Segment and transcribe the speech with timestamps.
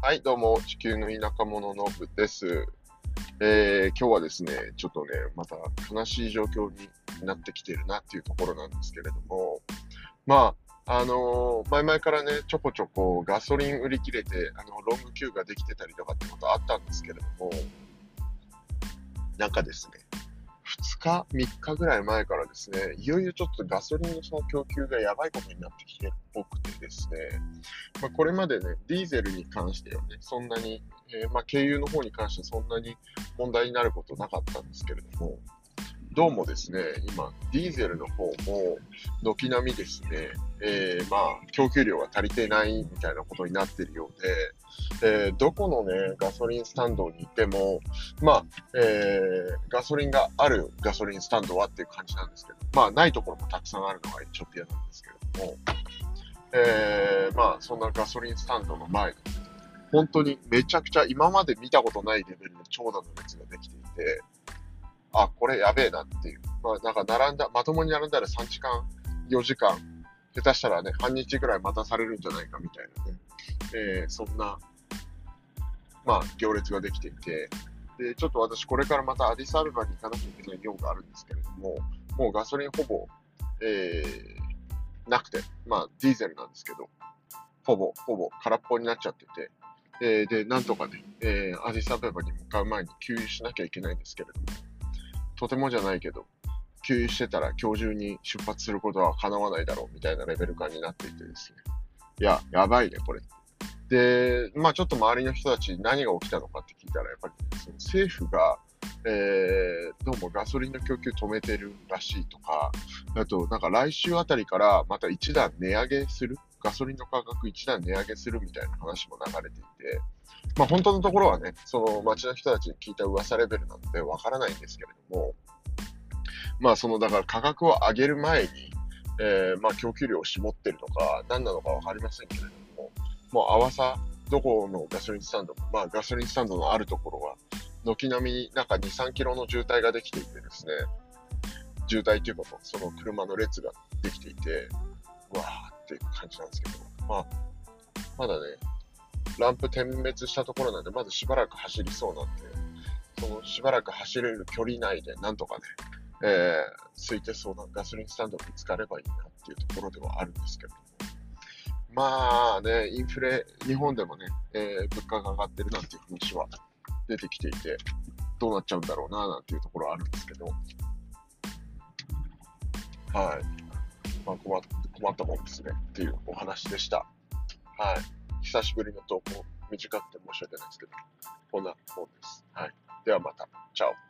[0.00, 2.66] はい、どうも、地球の田舎者のぶです。
[3.40, 5.56] えー、今日はですね、ちょっとね、また
[5.92, 6.88] 悲しい状況に
[7.26, 9.60] なってきてるなっていうところなんですけれども、
[10.24, 10.54] ま
[10.86, 17.50] あ、あのー前々からね、ちょこちょこガソリン売り切れて、あの、ロングキューができてたりとかってことあったんですけれども、
[19.36, 19.98] なんかですね、
[20.98, 27.40] 日、3日ぐらい前からですね、いよいよちょっとガソリンのその供給がやばいことになってきてるっぽくてですね、
[28.00, 30.82] まあ、これまでね、ディーゼルに関してはね、そんなに、
[31.14, 32.96] えーまあ、軽油の方に関してはそんなに
[33.38, 35.38] 問題になることなかったんですけれども、
[36.18, 36.80] どうもですね、
[37.12, 38.78] 今、ディーゼルの方も、
[39.22, 44.20] 軒並みですね、えーまあ、供給量が足りてないみたいなことになってるよう
[45.00, 47.78] で、えーどこのね、ガソリンスタンドに行っても、
[48.20, 48.44] まあ、
[48.76, 55.56] えーガソリンがあるガソリンスタンドはっていう感じなんですけど、まあ、ないところもたくさんあるのがちょっと嫌なんですけれども、
[56.52, 59.16] えまあ、そんなガソリンスタンドの前に、
[59.92, 64.20] 本当にめちゃくちゃ今まで見たことないレベルの長蛇の列ができていて、
[65.12, 66.40] あ、これやべえなっていう。
[66.62, 68.70] まあ、なんか並んだ、まともに並んだら3時間、
[69.30, 69.78] 4時間、
[70.34, 73.18] 下手したらね、半日ぐらい待たされるんじゃないかみたいなね、
[73.74, 74.58] えーそんな、
[76.04, 77.48] まあ、行列ができていて、
[77.98, 81.76] で、ちょっと私これからまたアディスアルバに行かなきゃいけない用があるんですけれども、
[82.16, 83.06] もうガソリンほぼ、
[83.60, 86.88] えー、なくて、まあ、ディーゼルなんですけど、
[87.64, 89.50] ほぼ、ほぼ空っぽになっちゃってて、
[90.00, 94.46] えーで、なんとかね、えーアディスアベバに向かう前に給油しなきゃいけないんですけれども、
[95.38, 96.26] とてもじゃないけど、
[96.86, 101.58] 給油してたら今日中に出発することは叶わないだろうみたいなレベル感になっていてですね。
[102.20, 103.20] いや、やばいね、これ。
[103.88, 108.58] で、まあちょっと周りの人たちに何が起きたのかって聞いたら、やっぱり、その政府が、
[109.06, 112.72] えーどうもガソリンの供給止めてるらしいとか、
[113.14, 120.00] あと、なんか来週あたりからまた一段値上げする、ガソリンの価格一段値上げするみたいな話も流れていて、
[120.56, 125.34] まあ本当のところはね、その街の人たちに聞いた噂レベルなのでわからないんですけれども、
[126.60, 128.48] まあその、だから価格を上げる前に、
[129.20, 132.90] えーまあ供給量を絞ってるのか、何なのかわかりませんけれども、
[133.30, 133.96] もう泡さ、
[134.30, 137.36] どこのガソリンスタンド、まあガソリンスタンドのあるところは、
[137.84, 140.72] 軒並みなんか2、3キロの渋滞ができていてですね、
[141.86, 144.68] 渋滞というかその車の列ができていて、
[145.30, 146.78] わーっていう感じなんですけど、
[147.08, 147.26] まあ、
[148.18, 148.56] まだね、
[149.38, 152.42] ランプ点滅したところなんで、まずしばらく走りそうなんで、
[153.20, 155.62] そのしばらく走れる距離内でなんとかね、
[156.22, 159.16] えー、空いてそうなガソリンスタンドが見つかればいいなっ
[159.46, 160.82] ていうところではあるんですけども。
[161.94, 166.46] まあね、インフレ、日本でもね、えー物価が上がってるなんていう話は
[167.08, 167.78] 出てきていて、
[168.38, 170.54] どうなっちゃうんだろうななんていうところはあるんですけど、はい。
[174.26, 174.60] まあ困っ
[175.00, 177.06] 困ったもんですねっていうお話でした。
[177.78, 178.44] はい。
[178.44, 180.92] 久しぶりの投稿、短くて申し訳ないですけど、
[181.52, 182.46] こんなもんです。
[182.52, 182.70] はい。
[183.04, 183.48] ではまた。
[183.74, 184.07] チャオ。